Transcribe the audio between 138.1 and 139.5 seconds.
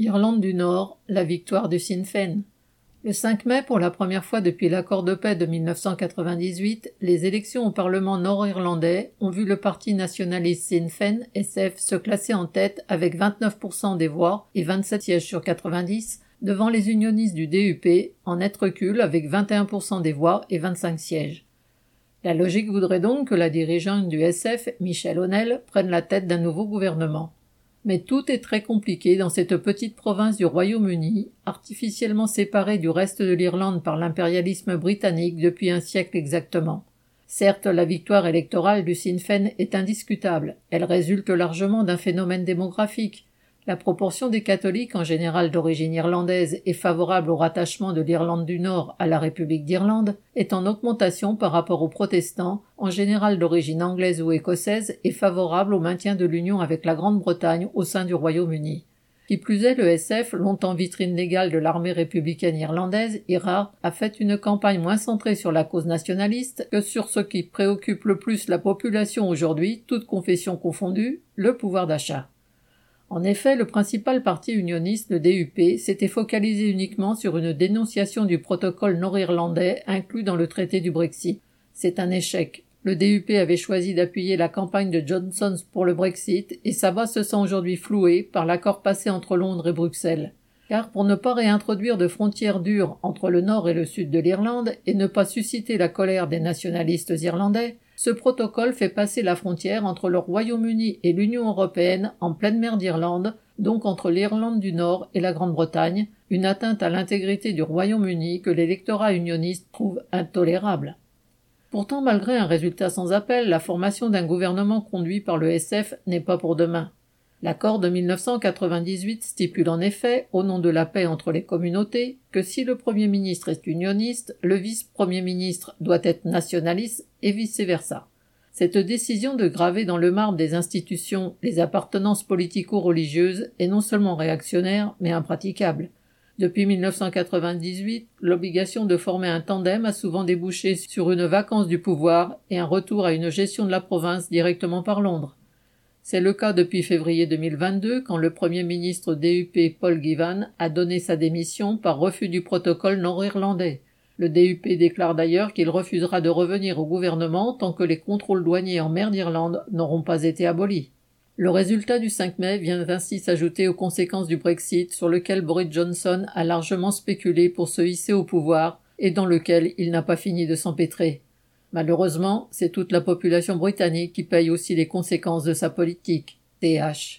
l'obligation de former un